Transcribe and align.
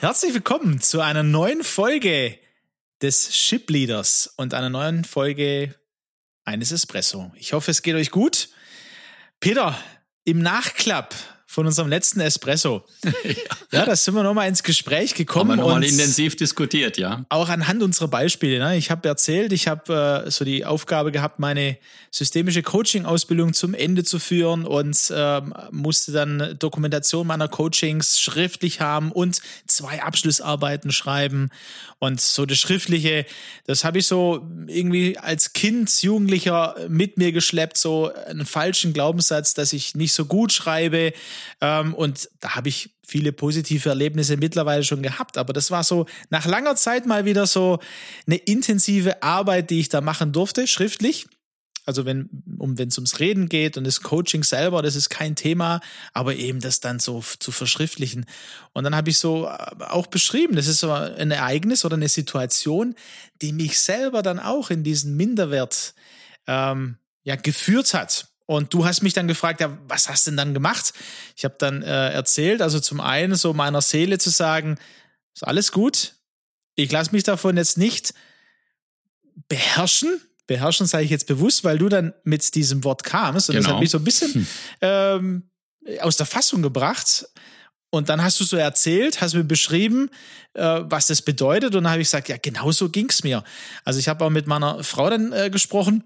Herzlich 0.00 0.32
willkommen 0.32 0.80
zu 0.80 1.02
einer 1.02 1.22
neuen 1.22 1.62
Folge 1.62 2.38
des 3.02 3.36
Ship 3.36 3.68
Leaders 3.68 4.32
und 4.38 4.54
einer 4.54 4.70
neuen 4.70 5.04
Folge 5.04 5.74
eines 6.42 6.72
Espresso. 6.72 7.30
Ich 7.34 7.52
hoffe, 7.52 7.70
es 7.70 7.82
geht 7.82 7.94
euch 7.96 8.10
gut. 8.10 8.48
Peter, 9.40 9.78
im 10.24 10.38
Nachklapp 10.38 11.14
von 11.50 11.66
unserem 11.66 11.88
letzten 11.88 12.20
Espresso. 12.20 12.84
ja. 13.02 13.10
ja, 13.72 13.84
da 13.84 13.96
sind 13.96 14.14
wir 14.14 14.22
nochmal 14.22 14.46
ins 14.46 14.62
Gespräch 14.62 15.14
gekommen. 15.14 15.50
Haben 15.50 15.58
wir 15.58 15.64
nochmal 15.64 15.82
intensiv 15.82 16.36
diskutiert, 16.36 16.96
ja. 16.96 17.24
Auch 17.28 17.48
anhand 17.48 17.82
unserer 17.82 18.06
Beispiele. 18.06 18.60
Ne? 18.60 18.76
Ich 18.76 18.92
habe 18.92 19.08
erzählt, 19.08 19.52
ich 19.52 19.66
habe 19.66 20.22
äh, 20.26 20.30
so 20.30 20.44
die 20.44 20.64
Aufgabe 20.64 21.10
gehabt, 21.10 21.40
meine 21.40 21.76
systemische 22.12 22.62
Coaching-Ausbildung 22.62 23.52
zum 23.52 23.74
Ende 23.74 24.04
zu 24.04 24.20
führen 24.20 24.64
und 24.64 24.96
äh, 25.10 25.40
musste 25.72 26.12
dann 26.12 26.54
Dokumentation 26.56 27.26
meiner 27.26 27.48
Coachings 27.48 28.20
schriftlich 28.20 28.80
haben 28.80 29.10
und 29.10 29.40
zwei 29.66 30.04
Abschlussarbeiten 30.04 30.92
schreiben. 30.92 31.50
Und 31.98 32.20
so 32.20 32.46
das 32.46 32.58
Schriftliche, 32.58 33.26
das 33.66 33.82
habe 33.82 33.98
ich 33.98 34.06
so 34.06 34.48
irgendwie 34.68 35.18
als 35.18 35.52
Kind, 35.52 35.90
Jugendlicher 36.00 36.76
mit 36.88 37.18
mir 37.18 37.32
geschleppt, 37.32 37.76
so 37.76 38.12
einen 38.14 38.46
falschen 38.46 38.92
Glaubenssatz, 38.92 39.54
dass 39.54 39.72
ich 39.72 39.96
nicht 39.96 40.12
so 40.12 40.26
gut 40.26 40.52
schreibe 40.52 41.12
ähm, 41.60 41.94
und 41.94 42.28
da 42.40 42.56
habe 42.56 42.68
ich 42.68 42.94
viele 43.06 43.32
positive 43.32 43.88
Erlebnisse 43.88 44.36
mittlerweile 44.36 44.84
schon 44.84 45.02
gehabt. 45.02 45.38
Aber 45.38 45.52
das 45.52 45.70
war 45.70 45.84
so 45.84 46.06
nach 46.30 46.46
langer 46.46 46.76
Zeit 46.76 47.06
mal 47.06 47.24
wieder 47.24 47.46
so 47.46 47.78
eine 48.26 48.36
intensive 48.36 49.22
Arbeit, 49.22 49.70
die 49.70 49.80
ich 49.80 49.88
da 49.88 50.00
machen 50.00 50.32
durfte, 50.32 50.66
schriftlich. 50.66 51.26
Also 51.86 52.04
wenn 52.04 52.28
um 52.58 52.78
wenn 52.78 52.88
es 52.88 52.98
ums 52.98 53.18
Reden 53.18 53.48
geht 53.48 53.76
und 53.76 53.84
das 53.84 54.02
Coaching 54.02 54.44
selber, 54.44 54.80
das 54.82 54.94
ist 54.94 55.08
kein 55.08 55.34
Thema, 55.34 55.80
aber 56.12 56.36
eben 56.36 56.60
das 56.60 56.80
dann 56.80 57.00
so 57.00 57.22
zu 57.40 57.50
verschriftlichen. 57.50 58.26
Und 58.72 58.84
dann 58.84 58.94
habe 58.94 59.10
ich 59.10 59.18
so 59.18 59.46
äh, 59.46 59.84
auch 59.84 60.06
beschrieben, 60.06 60.54
das 60.54 60.68
ist 60.68 60.80
so 60.80 60.92
ein 60.92 61.32
Ereignis 61.32 61.84
oder 61.84 61.96
eine 61.96 62.08
Situation, 62.08 62.94
die 63.42 63.52
mich 63.52 63.80
selber 63.80 64.22
dann 64.22 64.38
auch 64.38 64.70
in 64.70 64.84
diesen 64.84 65.16
Minderwert 65.16 65.94
ähm, 66.46 66.98
ja 67.24 67.36
geführt 67.36 67.92
hat. 67.94 68.29
Und 68.50 68.74
du 68.74 68.84
hast 68.84 69.02
mich 69.02 69.12
dann 69.12 69.28
gefragt, 69.28 69.60
ja, 69.60 69.78
was 69.86 70.08
hast 70.08 70.26
du 70.26 70.32
denn 70.32 70.36
dann 70.36 70.54
gemacht? 70.54 70.92
Ich 71.36 71.44
habe 71.44 71.54
dann 71.56 71.84
äh, 71.84 72.10
erzählt, 72.10 72.62
also 72.62 72.80
zum 72.80 73.00
einen 73.00 73.36
so 73.36 73.54
meiner 73.54 73.80
Seele 73.80 74.18
zu 74.18 74.28
sagen, 74.30 74.76
ist 75.32 75.46
alles 75.46 75.70
gut. 75.70 76.14
Ich 76.74 76.90
lasse 76.90 77.12
mich 77.12 77.22
davon 77.22 77.56
jetzt 77.56 77.78
nicht 77.78 78.12
beherrschen. 79.46 80.20
Beherrschen 80.48 80.88
sage 80.88 81.04
ich 81.04 81.12
jetzt 81.12 81.28
bewusst, 81.28 81.62
weil 81.62 81.78
du 81.78 81.88
dann 81.88 82.12
mit 82.24 82.56
diesem 82.56 82.82
Wort 82.82 83.04
kamst 83.04 83.50
und 83.50 83.54
genau. 83.54 83.62
das 83.62 83.66
hat 83.68 83.74
genau. 83.74 83.80
mich 83.82 83.90
so 83.90 83.98
ein 83.98 84.04
bisschen 84.04 84.34
hm. 84.34 84.46
ähm, 84.80 85.50
aus 86.00 86.16
der 86.16 86.26
Fassung 86.26 86.60
gebracht. 86.60 87.26
Und 87.90 88.08
dann 88.08 88.20
hast 88.20 88.40
du 88.40 88.44
so 88.44 88.56
erzählt, 88.56 89.20
hast 89.20 89.34
mir 89.34 89.44
beschrieben, 89.44 90.10
äh, 90.54 90.80
was 90.82 91.06
das 91.06 91.22
bedeutet. 91.22 91.76
Und 91.76 91.84
dann 91.84 91.92
habe 91.92 92.02
ich 92.02 92.08
gesagt, 92.08 92.28
ja, 92.28 92.36
genau 92.36 92.72
so 92.72 92.88
ging's 92.88 93.22
mir. 93.22 93.44
Also 93.84 94.00
ich 94.00 94.08
habe 94.08 94.24
auch 94.24 94.30
mit 94.30 94.48
meiner 94.48 94.82
Frau 94.82 95.08
dann 95.08 95.32
äh, 95.32 95.50
gesprochen 95.50 96.02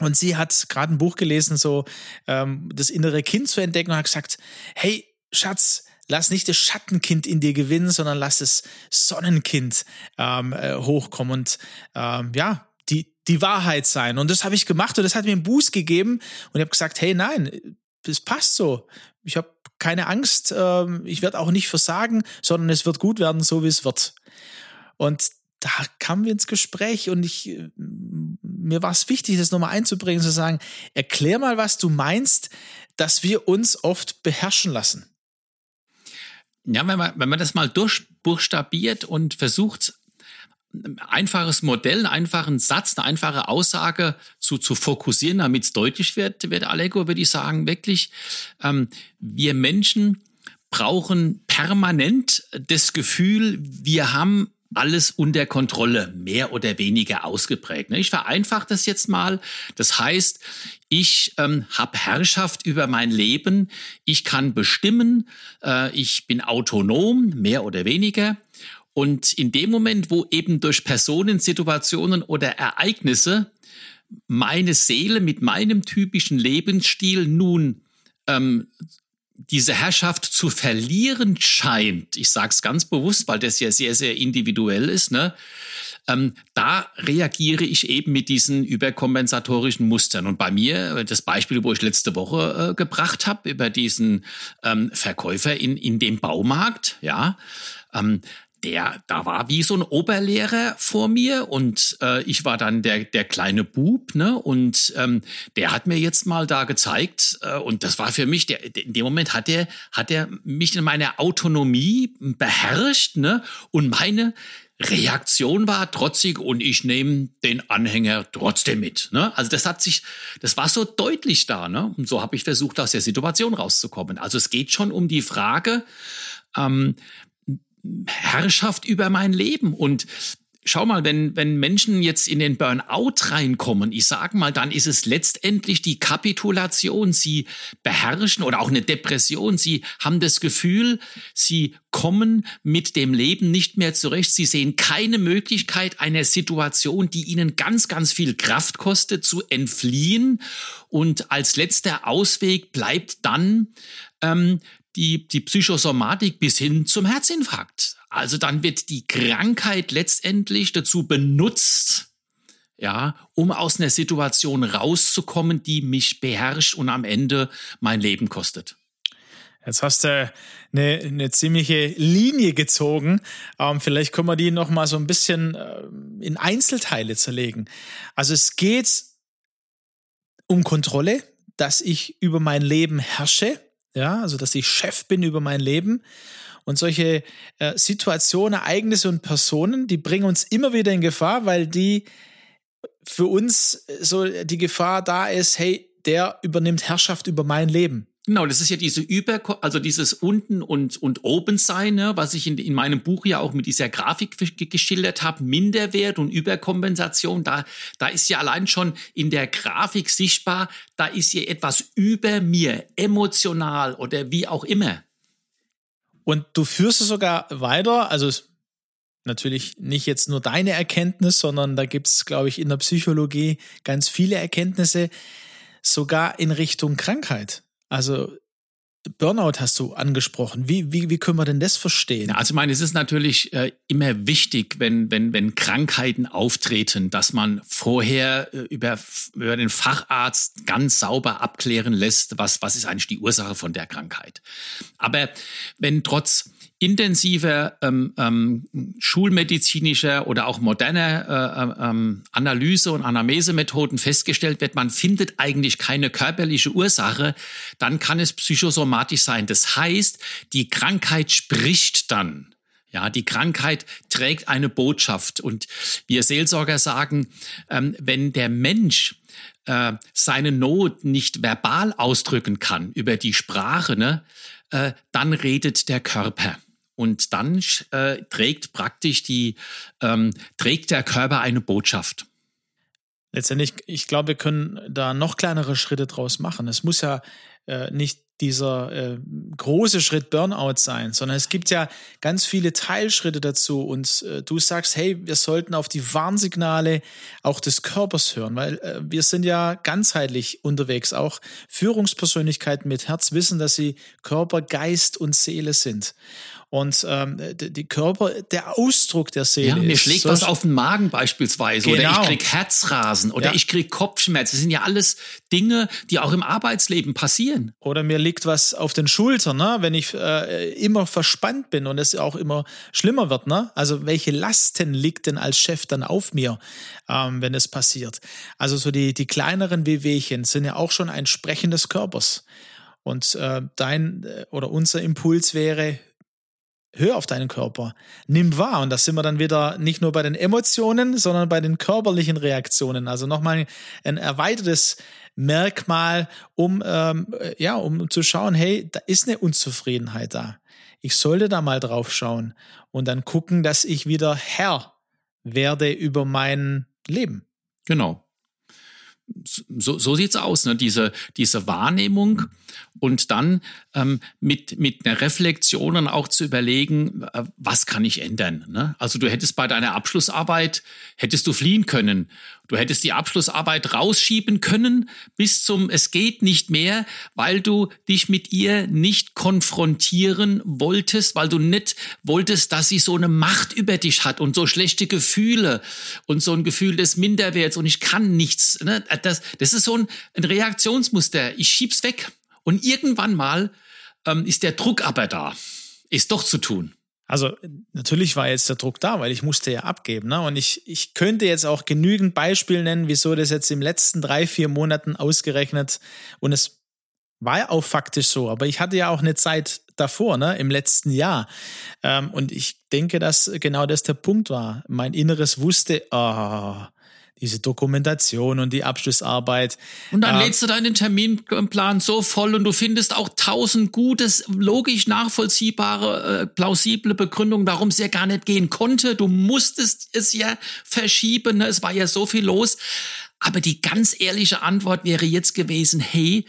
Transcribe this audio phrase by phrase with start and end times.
[0.00, 1.84] und sie hat gerade ein Buch gelesen, so
[2.26, 4.38] ähm, das innere Kind zu entdecken und hat gesagt,
[4.74, 9.84] hey, Schatz, lass nicht das Schattenkind in dir gewinnen, sondern lass das Sonnenkind
[10.16, 11.58] ähm, äh, hochkommen und
[11.94, 14.18] ähm, ja, die, die Wahrheit sein.
[14.18, 16.70] Und das habe ich gemacht und das hat mir einen Boost gegeben und ich habe
[16.70, 18.88] gesagt, hey, nein, das passt so.
[19.22, 23.42] Ich habe keine Angst, ähm, ich werde auch nicht versagen, sondern es wird gut werden,
[23.42, 24.14] so wie es wird.
[24.96, 29.70] Und da kamen wir ins Gespräch und ich, äh, mir war es wichtig, das nochmal
[29.70, 30.58] einzubringen, zu sagen,
[30.94, 32.50] erklär mal, was du meinst,
[32.96, 35.06] dass wir uns oft beherrschen lassen.
[36.64, 39.94] Ja, wenn man, wenn man das mal durchbuchstabiert und versucht,
[40.74, 46.16] ein einfaches Modell, einen einfachen Satz, eine einfache Aussage zu, zu fokussieren, damit es deutlich
[46.16, 48.10] wird, wird Allego, würde ich sagen, wirklich,
[48.62, 48.88] ähm,
[49.18, 50.22] wir Menschen
[50.70, 57.90] brauchen permanent das Gefühl, wir haben alles unter Kontrolle, mehr oder weniger ausgeprägt.
[57.90, 57.98] Ne?
[57.98, 59.40] Ich vereinfache das jetzt mal.
[59.76, 60.40] Das heißt,
[60.88, 63.70] ich ähm, habe Herrschaft über mein Leben,
[64.04, 65.28] ich kann bestimmen,
[65.62, 68.36] äh, ich bin autonom, mehr oder weniger.
[68.92, 73.50] Und in dem Moment, wo eben durch Personen, Situationen oder Ereignisse
[74.26, 77.82] meine Seele mit meinem typischen Lebensstil nun
[78.26, 78.66] ähm,
[79.38, 84.16] diese Herrschaft zu verlieren scheint, ich sage es ganz bewusst, weil das ja sehr, sehr
[84.16, 85.34] individuell ist, ne?
[86.08, 90.26] Ähm, da reagiere ich eben mit diesen überkompensatorischen Mustern.
[90.26, 94.24] Und bei mir, das Beispiel, wo ich letzte Woche äh, gebracht habe, über diesen
[94.64, 97.36] ähm, Verkäufer in, in dem Baumarkt, ja,
[97.92, 98.22] ähm,
[98.64, 103.04] der, da war wie so ein Oberlehrer vor mir und äh, ich war dann der,
[103.04, 104.38] der kleine Bub, ne?
[104.38, 105.22] Und ähm,
[105.56, 108.92] der hat mir jetzt mal da gezeigt, äh, und das war für mich, der, in
[108.92, 113.42] dem Moment hat er, hat er mich in meiner Autonomie beherrscht, ne?
[113.70, 114.34] Und meine
[114.80, 119.08] Reaktion war trotzig und ich nehme den Anhänger trotzdem mit.
[119.10, 119.36] Ne?
[119.36, 120.02] Also das hat sich,
[120.40, 121.92] das war so deutlich da, ne?
[121.96, 124.18] Und so habe ich versucht, aus der Situation rauszukommen.
[124.18, 125.84] Also es geht schon um die Frage,
[126.56, 126.94] ähm,
[128.06, 129.74] Herrschaft über mein Leben.
[129.74, 130.06] Und
[130.68, 134.86] schau mal, wenn, wenn Menschen jetzt in den Burnout reinkommen, ich sage mal, dann ist
[134.86, 137.12] es letztendlich die Kapitulation.
[137.12, 137.46] Sie
[137.82, 139.58] beherrschen oder auch eine Depression.
[139.58, 141.00] Sie haben das Gefühl,
[141.34, 144.32] sie kommen mit dem Leben nicht mehr zurecht.
[144.32, 150.42] Sie sehen keine Möglichkeit einer Situation, die ihnen ganz, ganz viel Kraft kostet, zu entfliehen.
[150.88, 153.68] Und als letzter Ausweg bleibt dann
[154.20, 154.60] ähm,
[154.98, 157.96] die, die Psychosomatik bis hin zum Herzinfarkt.
[158.10, 162.08] Also dann wird die Krankheit letztendlich dazu benutzt,
[162.76, 167.48] ja, um aus einer Situation rauszukommen, die mich beherrscht und am Ende
[167.78, 168.76] mein Leben kostet.
[169.64, 170.32] Jetzt hast du
[170.72, 173.20] eine, eine ziemliche Linie gezogen.
[173.58, 175.82] Ähm, vielleicht können wir die noch mal so ein bisschen äh,
[176.20, 177.68] in Einzelteile zerlegen.
[178.16, 179.04] Also es geht
[180.48, 181.22] um Kontrolle,
[181.56, 183.60] dass ich über mein Leben herrsche,
[183.98, 186.02] ja, also dass ich Chef bin über mein Leben.
[186.64, 187.22] Und solche
[187.58, 192.04] äh, Situationen, Ereignisse und Personen, die bringen uns immer wieder in Gefahr, weil die
[193.06, 198.06] für uns so die Gefahr da ist, hey, der übernimmt Herrschaft über mein Leben.
[198.28, 202.34] Genau, das ist ja diese Über, also dieses unten und, und oben sein, ne, was
[202.34, 204.36] ich in, in meinem Buch ja auch mit dieser Grafik
[204.70, 207.64] geschildert habe, Minderwert und Überkompensation, da,
[207.96, 212.84] da ist ja allein schon in der Grafik sichtbar, da ist ja etwas über mir,
[212.96, 215.02] emotional oder wie auch immer.
[216.24, 218.30] Und du führst es sogar weiter, also
[219.24, 223.56] natürlich nicht jetzt nur deine Erkenntnis, sondern da gibt es, glaube ich, in der Psychologie
[223.84, 225.08] ganz viele Erkenntnisse,
[225.80, 227.62] sogar in Richtung Krankheit.
[227.88, 228.32] Also
[229.16, 230.68] Burnout hast du angesprochen.
[230.68, 232.28] Wie, wie, wie können wir denn das verstehen?
[232.28, 237.08] Ja, also ich meine, es ist natürlich äh, immer wichtig, wenn, wenn, wenn Krankheiten auftreten,
[237.08, 238.98] dass man vorher äh, über,
[239.34, 243.86] über den Facharzt ganz sauber abklären lässt, was, was ist eigentlich die Ursache von der
[243.86, 244.42] Krankheit.
[244.98, 245.30] Aber
[245.78, 254.60] wenn trotz intensiver ähm, ähm, schulmedizinischer oder auch moderner äh, ähm, Analyse- und Anamnesemethoden festgestellt
[254.60, 257.34] wird, man findet eigentlich keine körperliche Ursache,
[257.78, 259.46] dann kann es psychosomatisch sein.
[259.46, 260.18] Das heißt,
[260.52, 262.54] die Krankheit spricht dann.
[262.90, 265.40] Ja, die Krankheit trägt eine Botschaft.
[265.40, 265.66] Und
[266.06, 267.28] wir Seelsorger sagen,
[267.68, 269.16] ähm, wenn der Mensch
[269.66, 274.24] äh, seine Not nicht verbal ausdrücken kann über die Sprache, ne,
[274.70, 276.58] äh, dann redet der Körper.
[276.98, 277.62] Und dann
[277.92, 279.54] äh, trägt praktisch die,
[280.02, 282.26] ähm, trägt der Körper eine Botschaft.
[283.30, 286.66] Letztendlich, ich glaube, wir können da noch kleinere Schritte draus machen.
[286.66, 287.22] Es muss ja
[287.66, 289.18] äh, nicht dieser äh,
[289.56, 291.88] große Schritt Burnout sein, sondern es gibt ja
[292.20, 297.02] ganz viele Teilschritte dazu und äh, du sagst, hey, wir sollten auf die Warnsignale
[297.42, 301.12] auch des Körpers hören, weil äh, wir sind ja ganzheitlich unterwegs.
[301.12, 306.14] Auch Führungspersönlichkeiten mit Herz wissen, dass sie Körper, Geist und Seele sind.
[306.70, 309.68] Und ähm, die Körper, der Ausdruck der Seele.
[309.68, 311.88] Ja, mir schlägt was auf den Magen beispielsweise.
[311.88, 311.96] Genau.
[311.96, 312.26] Oder ich genau.
[312.26, 313.54] krieg Herzrasen oder ja.
[313.54, 314.56] ich krieg Kopfschmerzen.
[314.56, 315.16] Das sind ja alles
[315.50, 317.72] Dinge, die auch im Arbeitsleben passieren.
[317.80, 319.78] Oder mir liegt was auf den Schultern, ne?
[319.80, 323.46] wenn ich äh, immer verspannt bin und es auch immer schlimmer wird.
[323.46, 323.70] Ne?
[323.74, 326.58] Also welche Lasten liegt denn als Chef dann auf mir,
[327.08, 328.18] ähm, wenn es passiert?
[328.58, 332.44] Also so die, die kleineren Wehwehchen sind ja auch schon ein Sprechen des Körpers.
[333.04, 335.98] Und äh, dein äh, oder unser Impuls wäre,
[336.94, 337.94] hör auf deinen Körper,
[338.26, 338.80] nimm wahr.
[338.80, 342.36] Und da sind wir dann wieder nicht nur bei den Emotionen, sondern bei den körperlichen
[342.36, 343.08] Reaktionen.
[343.08, 343.66] Also nochmal
[344.04, 344.96] ein erweitertes
[345.34, 350.58] Merkmal, um, ähm, ja, um zu schauen, hey, da ist eine Unzufriedenheit da.
[351.00, 352.54] Ich sollte da mal drauf schauen
[352.90, 354.94] und dann gucken, dass ich wieder Herr
[355.44, 357.46] werde über mein Leben.
[357.84, 358.27] Genau
[359.44, 360.76] so, so sieht's aus, ne?
[360.76, 362.46] diese, diese Wahrnehmung
[363.00, 363.60] und dann
[363.94, 368.64] ähm, mit, mit einer Reflexion dann auch zu überlegen, äh, was kann ich ändern.
[368.68, 368.94] Ne?
[368.98, 370.82] Also du hättest bei deiner Abschlussarbeit,
[371.16, 372.28] hättest du fliehen können.
[372.68, 378.28] Du hättest die Abschlussarbeit rausschieben können bis zum Es geht nicht mehr, weil du dich
[378.28, 383.96] mit ihr nicht konfrontieren wolltest, weil du nicht wolltest, dass sie so eine Macht über
[383.96, 385.80] dich hat und so schlechte Gefühle
[386.26, 388.78] und so ein Gefühl des Minderwerts und ich kann nichts.
[388.84, 389.02] Ne?
[389.24, 391.58] Das, das ist so ein, ein Reaktionsmuster.
[391.58, 392.30] Ich schieb's weg.
[392.62, 393.70] Und irgendwann mal
[394.26, 395.54] ähm, ist der Druck aber da,
[396.10, 396.94] ist doch zu tun.
[397.26, 397.54] Also
[397.92, 400.28] natürlich war jetzt der Druck da, weil ich musste ja abgeben.
[400.28, 400.40] Ne?
[400.40, 404.46] Und ich, ich könnte jetzt auch genügend Beispiele nennen, wieso das jetzt im letzten drei,
[404.46, 406.00] vier Monaten ausgerechnet
[406.40, 406.78] und es
[407.40, 410.70] war ja auch faktisch so, aber ich hatte ja auch eine Zeit davor, ne, im
[410.70, 411.48] letzten Jahr.
[412.02, 414.82] Ähm, und ich denke, dass genau das der Punkt war.
[414.88, 416.76] Mein Inneres wusste, oh,
[417.40, 419.78] diese Dokumentation und die Abschlussarbeit.
[420.10, 424.44] Und dann äh, lädst du deinen Terminplan so voll und du findest auch tausend gutes,
[424.48, 429.14] logisch nachvollziehbare, äh, plausible Begründungen, warum es ja gar nicht gehen konnte.
[429.14, 431.66] Du musstest es ja verschieben, ne?
[431.66, 432.76] es war ja so viel los.
[433.40, 436.44] Aber die ganz ehrliche Antwort wäre jetzt gewesen, hey,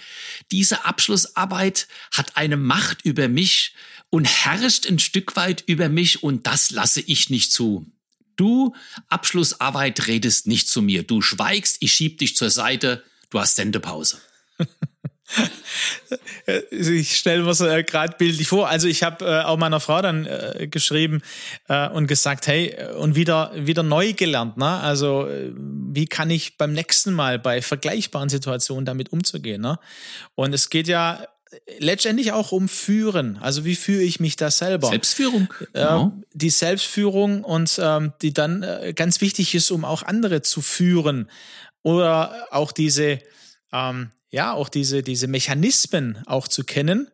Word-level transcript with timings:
diese 0.52 0.86
Abschlussarbeit 0.86 1.88
hat 2.12 2.36
eine 2.36 2.58
Macht 2.58 3.06
über 3.06 3.28
mich 3.28 3.74
und 4.10 4.26
herrscht 4.26 4.88
ein 4.88 5.00
Stück 5.00 5.36
weit 5.36 5.64
über 5.68 5.88
mich 5.88 6.24
und 6.24 6.48
das 6.48 6.72
lasse 6.72 7.02
ich 7.02 7.30
nicht 7.30 7.52
zu. 7.52 7.86
Du, 8.40 8.74
Abschlussarbeit, 9.10 10.08
redest 10.08 10.48
nicht 10.48 10.70
zu 10.70 10.82
mir. 10.82 11.04
Du 11.04 11.22
schweigst, 11.22 11.78
ich 11.82 11.92
schieb 11.92 12.20
dich 12.20 12.38
zur 12.38 12.50
Seite, 12.50 13.04
du 13.30 13.40
hast 13.40 13.58
Sendepause. 13.58 14.18
ich 16.72 17.16
stelle 17.18 17.44
mir 17.44 17.54
so 17.54 17.68
äh, 17.68 17.84
gerade 17.84 18.16
bildlich 18.18 18.48
vor. 18.48 18.70
Also 18.70 18.88
ich 18.88 19.04
habe 19.04 19.26
äh, 19.26 19.42
auch 19.44 19.58
meiner 19.58 19.80
Frau 19.80 20.02
dann 20.02 20.26
äh, 20.26 20.68
geschrieben 20.72 21.22
äh, 21.68 21.90
und 21.90 22.08
gesagt, 22.08 22.48
hey, 22.48 22.76
und 22.98 23.16
wieder 23.16 23.52
wieder 23.56 23.84
neu 23.84 24.14
gelernt. 24.14 24.58
Ne? 24.58 24.68
Also 24.68 25.28
äh, 25.28 25.52
wie 25.56 26.06
kann 26.06 26.30
ich 26.30 26.58
beim 26.58 26.72
nächsten 26.72 27.14
Mal 27.14 27.40
bei 27.40 27.62
vergleichbaren 27.62 28.30
Situationen 28.30 28.86
damit 28.86 29.12
umzugehen? 29.12 29.62
Ne? 29.62 29.80
Und 30.36 30.54
es 30.54 30.70
geht 30.70 30.88
ja 30.88 31.26
letztendlich 31.80 32.32
auch 32.32 32.52
um 32.52 32.68
Führen. 32.68 33.38
Also 33.38 33.66
wie 33.66 33.76
führe 33.76 34.04
ich 34.04 34.20
mich 34.20 34.36
da 34.36 34.52
selber? 34.52 34.90
Selbstführung. 34.90 35.54
Genau. 35.74 36.08
Äh, 36.08 36.26
die 36.34 36.50
Selbstführung 36.50 37.44
und 37.44 37.80
ähm, 37.82 38.14
die 38.22 38.34
dann 38.34 38.64
äh, 38.64 38.94
ganz 38.96 39.22
wichtig 39.22 39.56
ist, 39.56 39.72
um 39.72 39.86
auch 39.86 40.04
andere 40.04 40.42
zu 40.42 40.62
führen. 40.62 41.30
Oder 41.82 42.48
auch 42.52 42.72
diese 42.72 43.20
ähm, 43.72 44.12
ja, 44.32 44.54
auch 44.54 44.70
diese, 44.70 45.02
diese 45.04 45.28
Mechanismen 45.28 46.22
auch 46.26 46.48
zu 46.48 46.64
kennen, 46.64 47.10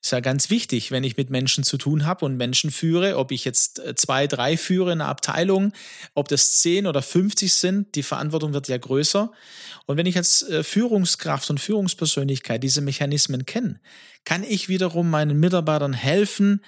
ist 0.00 0.12
ja 0.12 0.20
ganz 0.20 0.48
wichtig, 0.48 0.90
wenn 0.90 1.02
ich 1.02 1.16
mit 1.16 1.28
Menschen 1.30 1.64
zu 1.64 1.76
tun 1.76 2.06
habe 2.06 2.24
und 2.24 2.36
Menschen 2.36 2.70
führe, 2.70 3.16
ob 3.16 3.32
ich 3.32 3.44
jetzt 3.44 3.80
äh, 3.80 3.94
zwei, 3.94 4.26
drei 4.26 4.56
führe 4.56 4.92
in 4.92 5.00
einer 5.00 5.10
Abteilung, 5.10 5.72
ob 6.14 6.28
das 6.28 6.58
zehn 6.58 6.86
oder 6.86 7.02
50 7.02 7.52
sind, 7.52 7.94
die 7.94 8.02
Verantwortung 8.02 8.54
wird 8.54 8.68
ja 8.68 8.78
größer. 8.78 9.32
Und 9.86 9.96
wenn 9.96 10.06
ich 10.06 10.16
als 10.16 10.42
äh, 10.42 10.62
Führungskraft 10.62 11.50
und 11.50 11.58
Führungspersönlichkeit 11.58 12.62
diese 12.62 12.80
Mechanismen 12.80 13.44
kenne, 13.44 13.80
kann 14.24 14.44
ich 14.44 14.68
wiederum 14.68 15.10
meinen 15.10 15.40
Mitarbeitern 15.40 15.94
helfen, 15.94 16.62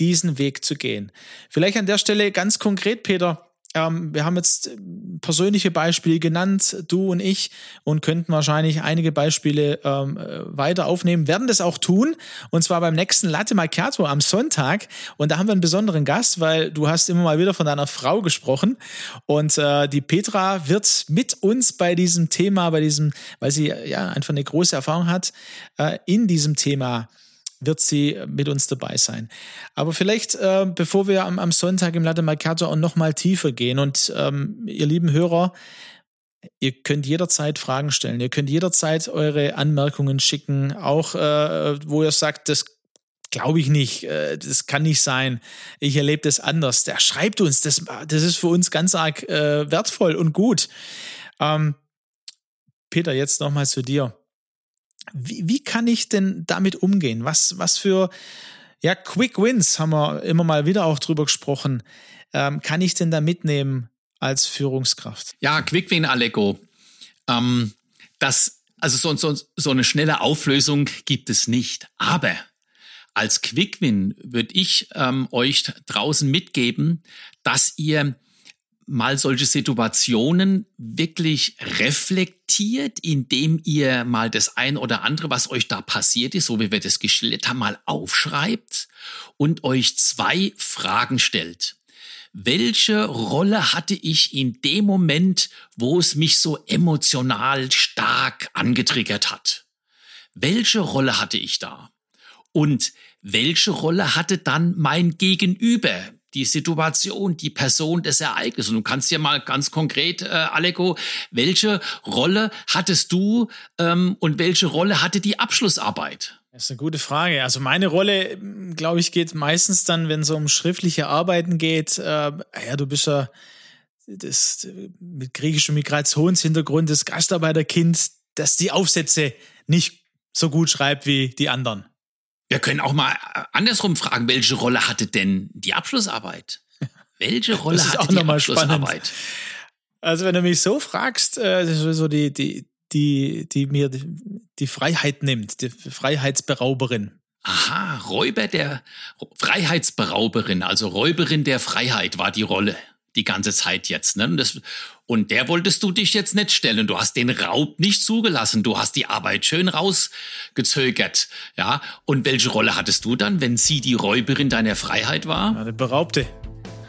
diesen 0.00 0.38
Weg 0.38 0.64
zu 0.64 0.74
gehen. 0.74 1.12
Vielleicht 1.48 1.76
an 1.76 1.86
der 1.86 1.98
Stelle 1.98 2.32
ganz 2.32 2.58
konkret, 2.58 3.02
Peter, 3.02 3.45
ähm, 3.76 4.14
wir 4.14 4.24
haben 4.24 4.36
jetzt 4.36 4.68
äh, 4.68 4.76
persönliche 5.20 5.70
Beispiele 5.70 6.18
genannt, 6.18 6.84
du 6.88 7.10
und 7.10 7.20
ich, 7.20 7.50
und 7.84 8.00
könnten 8.00 8.32
wahrscheinlich 8.32 8.82
einige 8.82 9.12
Beispiele 9.12 9.80
ähm, 9.84 10.16
äh, 10.16 10.40
weiter 10.46 10.86
aufnehmen, 10.86 11.28
werden 11.28 11.46
das 11.46 11.60
auch 11.60 11.76
tun, 11.76 12.16
und 12.50 12.62
zwar 12.62 12.80
beim 12.80 12.94
nächsten 12.94 13.28
Latte 13.28 13.54
Macchiato 13.54 14.06
am 14.06 14.20
Sonntag. 14.20 14.88
Und 15.18 15.30
da 15.30 15.38
haben 15.38 15.46
wir 15.46 15.52
einen 15.52 15.60
besonderen 15.60 16.04
Gast, 16.06 16.40
weil 16.40 16.70
du 16.70 16.88
hast 16.88 17.10
immer 17.10 17.22
mal 17.22 17.38
wieder 17.38 17.52
von 17.52 17.66
deiner 17.66 17.86
Frau 17.86 18.22
gesprochen. 18.22 18.78
Und 19.26 19.58
äh, 19.58 19.88
die 19.88 20.00
Petra 20.00 20.68
wird 20.68 21.04
mit 21.08 21.34
uns 21.42 21.74
bei 21.74 21.94
diesem 21.94 22.30
Thema, 22.30 22.70
bei 22.70 22.80
diesem, 22.80 23.12
weil 23.40 23.50
sie 23.50 23.68
ja 23.68 24.08
einfach 24.08 24.30
eine 24.30 24.42
große 24.44 24.74
Erfahrung 24.74 25.08
hat, 25.08 25.32
äh, 25.76 25.98
in 26.06 26.26
diesem 26.26 26.56
Thema 26.56 27.08
wird 27.60 27.80
sie 27.80 28.18
mit 28.26 28.48
uns 28.48 28.66
dabei 28.66 28.96
sein. 28.96 29.28
Aber 29.74 29.92
vielleicht, 29.92 30.34
äh, 30.34 30.66
bevor 30.72 31.06
wir 31.08 31.24
am, 31.24 31.38
am, 31.38 31.52
Sonntag 31.52 31.94
im 31.94 32.04
Latte 32.04 32.22
Mercato 32.22 32.66
auch 32.66 32.76
noch 32.76 32.96
mal 32.96 33.14
tiefer 33.14 33.52
gehen 33.52 33.78
und 33.78 34.12
ähm, 34.16 34.64
ihr 34.66 34.86
lieben 34.86 35.10
Hörer, 35.10 35.52
ihr 36.60 36.72
könnt 36.82 37.06
jederzeit 37.06 37.58
Fragen 37.58 37.90
stellen, 37.90 38.20
ihr 38.20 38.28
könnt 38.28 38.50
jederzeit 38.50 39.08
eure 39.08 39.56
Anmerkungen 39.56 40.20
schicken, 40.20 40.72
auch 40.72 41.14
äh, 41.14 41.78
wo 41.88 42.02
ihr 42.02 42.12
sagt, 42.12 42.48
das 42.48 42.64
glaube 43.30 43.60
ich 43.60 43.68
nicht, 43.68 44.04
äh, 44.04 44.38
das 44.38 44.66
kann 44.66 44.82
nicht 44.82 45.02
sein, 45.02 45.40
ich 45.80 45.96
erlebe 45.96 46.22
das 46.22 46.40
anders. 46.40 46.84
Der 46.84 47.00
schreibt 47.00 47.40
uns, 47.40 47.60
das, 47.60 47.84
das 48.06 48.22
ist 48.22 48.36
für 48.36 48.48
uns 48.48 48.70
ganz 48.70 48.94
arg 48.94 49.28
äh, 49.28 49.70
wertvoll 49.70 50.14
und 50.14 50.32
gut. 50.32 50.68
Ähm, 51.40 51.74
Peter, 52.90 53.12
jetzt 53.12 53.40
nochmal 53.40 53.66
zu 53.66 53.82
dir 53.82 54.16
wie, 55.12 55.48
wie 55.48 55.62
kann 55.62 55.86
ich 55.86 56.08
denn 56.08 56.44
damit 56.46 56.76
umgehen? 56.76 57.24
Was, 57.24 57.58
was 57.58 57.78
für 57.78 58.10
ja, 58.82 58.94
Quick 58.94 59.38
Wins 59.38 59.78
haben 59.78 59.90
wir 59.90 60.22
immer 60.22 60.44
mal 60.44 60.66
wieder 60.66 60.84
auch 60.84 60.98
drüber 60.98 61.24
gesprochen. 61.24 61.82
Ähm, 62.32 62.60
kann 62.60 62.80
ich 62.80 62.94
denn 62.94 63.10
da 63.10 63.20
mitnehmen 63.20 63.88
als 64.18 64.46
Führungskraft? 64.46 65.34
Ja, 65.40 65.62
Quick 65.62 65.90
Win, 65.90 66.04
Aleko. 66.04 66.58
Ähm, 67.28 67.72
das, 68.18 68.62
also 68.80 68.96
so, 68.96 69.16
so, 69.16 69.42
so 69.56 69.70
eine 69.70 69.84
schnelle 69.84 70.20
Auflösung 70.20 70.88
gibt 71.04 71.30
es 71.30 71.48
nicht. 71.48 71.88
Aber 71.96 72.36
als 73.14 73.40
Quick 73.40 73.80
Win 73.80 74.14
würde 74.22 74.54
ich 74.54 74.88
ähm, 74.94 75.28
euch 75.30 75.64
draußen 75.86 76.30
mitgeben, 76.30 77.02
dass 77.42 77.74
ihr 77.76 78.14
mal 78.86 79.18
solche 79.18 79.46
Situationen 79.46 80.66
wirklich 80.78 81.56
reflektiert, 81.60 83.00
indem 83.00 83.60
ihr 83.64 84.04
mal 84.04 84.30
das 84.30 84.56
ein 84.56 84.76
oder 84.76 85.02
andere, 85.02 85.28
was 85.28 85.50
euch 85.50 85.68
da 85.68 85.82
passiert 85.82 86.34
ist, 86.34 86.46
so 86.46 86.60
wie 86.60 86.70
wir 86.70 86.80
das 86.80 87.00
geschildert 87.00 87.48
haben, 87.48 87.58
mal 87.58 87.78
aufschreibt 87.84 88.88
und 89.36 89.64
euch 89.64 89.98
zwei 89.98 90.52
Fragen 90.56 91.18
stellt. 91.18 91.76
Welche 92.32 93.06
Rolle 93.06 93.72
hatte 93.72 93.94
ich 93.94 94.34
in 94.34 94.60
dem 94.60 94.84
Moment, 94.84 95.48
wo 95.74 95.98
es 95.98 96.14
mich 96.14 96.38
so 96.38 96.58
emotional 96.66 97.72
stark 97.72 98.50
angetriggert 98.52 99.30
hat? 99.30 99.64
Welche 100.34 100.80
Rolle 100.80 101.18
hatte 101.18 101.38
ich 101.38 101.58
da? 101.58 101.90
Und 102.52 102.92
welche 103.22 103.70
Rolle 103.70 104.14
hatte 104.14 104.38
dann 104.38 104.74
mein 104.76 105.16
Gegenüber? 105.18 105.98
Die 106.36 106.44
Situation, 106.44 107.36
die 107.36 107.50
Person 107.50 108.02
des 108.02 108.20
Ereignisses. 108.20 108.68
Und 108.68 108.76
du 108.76 108.82
kannst 108.82 109.10
dir 109.10 109.18
mal 109.18 109.40
ganz 109.40 109.70
konkret, 109.70 110.20
äh, 110.20 110.26
Aleko, 110.26 110.98
welche 111.30 111.80
Rolle 112.06 112.50
hattest 112.68 113.10
du 113.10 113.48
ähm, 113.78 114.16
und 114.20 114.38
welche 114.38 114.66
Rolle 114.66 115.02
hatte 115.02 115.20
die 115.20 115.38
Abschlussarbeit? 115.38 116.38
Das 116.52 116.64
ist 116.64 116.70
eine 116.70 116.76
gute 116.76 116.98
Frage. 116.98 117.42
Also 117.42 117.58
meine 117.60 117.86
Rolle, 117.86 118.38
glaube 118.76 119.00
ich, 119.00 119.12
geht 119.12 119.34
meistens 119.34 119.84
dann, 119.84 120.08
wenn 120.08 120.20
es 120.20 120.30
um 120.30 120.48
schriftliche 120.48 121.06
Arbeiten 121.06 121.56
geht. 121.56 121.96
Äh, 121.96 122.02
ja, 122.02 122.76
du 122.76 122.86
bist 122.86 123.06
ja 123.06 123.30
das 124.06 124.68
mit 125.00 125.32
griechischem 125.32 125.74
Migrationshintergrund, 125.74 126.90
das 126.90 127.06
Gastarbeiterkind, 127.06 128.10
das 128.34 128.56
die 128.56 128.70
Aufsätze 128.70 129.32
nicht 129.66 130.02
so 130.34 130.50
gut 130.50 130.68
schreibt 130.68 131.06
wie 131.06 131.30
die 131.30 131.48
anderen. 131.48 131.86
Wir 132.48 132.58
können 132.58 132.80
auch 132.80 132.92
mal 132.92 133.12
äh, 133.12 133.42
andersrum 133.52 133.96
fragen, 133.96 134.28
welche 134.28 134.54
Rolle 134.54 134.88
hatte 134.88 135.06
denn 135.06 135.50
die 135.52 135.74
Abschlussarbeit? 135.74 136.60
Welche 137.18 137.54
Rolle 137.54 137.82
hatte 137.82 138.14
die 138.14 138.18
Abschlussarbeit? 138.18 139.06
Spannend. 139.06 139.12
Also 140.00 140.24
wenn 140.24 140.34
du 140.34 140.42
mich 140.42 140.60
so 140.60 140.78
fragst, 140.78 141.38
äh, 141.38 141.66
so 141.66 142.08
die, 142.08 142.32
die, 142.32 142.68
die, 142.92 143.48
die 143.48 143.66
mir 143.66 143.90
die 144.58 144.66
Freiheit 144.66 145.22
nimmt, 145.22 145.60
die 145.60 145.70
Freiheitsberauberin. 145.70 147.18
Aha, 147.42 147.98
Räuber 147.98 148.48
der 148.48 148.82
Freiheitsberauberin, 149.38 150.62
also 150.62 150.88
Räuberin 150.88 151.44
der 151.44 151.60
Freiheit 151.60 152.18
war 152.18 152.30
die 152.32 152.42
Rolle 152.42 152.76
die 153.16 153.24
ganze 153.24 153.52
Zeit 153.52 153.88
jetzt. 153.88 154.16
Ne? 154.16 154.24
Und, 154.24 154.36
das, 154.36 154.60
und 155.06 155.30
der 155.30 155.48
wolltest 155.48 155.82
du 155.82 155.90
dich 155.90 156.14
jetzt 156.14 156.34
nicht 156.34 156.52
stellen. 156.52 156.86
Du 156.86 156.98
hast 156.98 157.16
den 157.16 157.30
Raub 157.30 157.78
nicht 157.80 158.04
zugelassen. 158.04 158.62
Du 158.62 158.78
hast 158.78 158.96
die 158.96 159.06
Arbeit 159.06 159.44
schön 159.44 159.68
rausgezögert. 159.68 161.28
Ja. 161.56 161.80
Und 162.04 162.24
welche 162.24 162.50
Rolle 162.50 162.76
hattest 162.76 163.04
du 163.04 163.16
dann, 163.16 163.40
wenn 163.40 163.56
sie 163.56 163.80
die 163.80 163.94
Räuberin 163.94 164.48
deiner 164.48 164.76
Freiheit 164.76 165.26
war? 165.26 165.54
Ja, 165.54 165.64
der 165.64 165.72
Beraubte. 165.72 166.26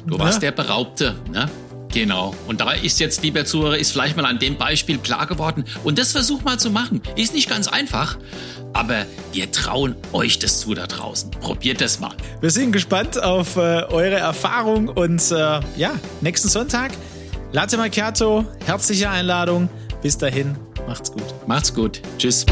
Du 0.05 0.17
warst 0.19 0.41
der 0.41 0.51
Beraubte. 0.51 1.19
Ne? 1.31 1.49
Genau. 1.97 2.35
Und 2.45 2.61
da 2.61 2.73
ist 2.73 2.99
jetzt, 2.99 3.23
lieber 3.23 3.43
Zuhörer, 3.43 3.75
ist 3.75 3.91
vielleicht 3.91 4.15
mal 4.15 4.25
an 4.27 4.37
dem 4.37 4.55
Beispiel 4.55 4.99
klar 4.99 5.25
geworden. 5.25 5.65
Und 5.83 5.97
das 5.97 6.11
versuch 6.11 6.43
mal 6.43 6.59
zu 6.59 6.69
machen. 6.69 7.01
Ist 7.15 7.33
nicht 7.33 7.49
ganz 7.49 7.67
einfach, 7.67 8.19
aber 8.71 9.07
wir 9.33 9.51
trauen 9.51 9.95
euch 10.13 10.37
das 10.37 10.59
zu 10.59 10.75
da 10.75 10.85
draußen. 10.85 11.31
Probiert 11.31 11.81
das 11.81 11.99
mal. 11.99 12.15
Wir 12.39 12.51
sind 12.51 12.71
gespannt 12.71 13.19
auf 13.23 13.55
äh, 13.55 13.81
eure 13.89 14.17
Erfahrung 14.17 14.89
und 14.89 15.31
äh, 15.31 15.59
ja, 15.75 15.93
nächsten 16.21 16.49
Sonntag 16.49 16.91
Latte 17.51 17.77
Macchiato, 17.77 18.45
herzliche 18.65 19.09
Einladung. 19.09 19.67
Bis 20.03 20.19
dahin, 20.19 20.55
macht's 20.85 21.11
gut. 21.11 21.23
Macht's 21.47 21.73
gut. 21.73 22.01
Tschüss. 22.19 22.45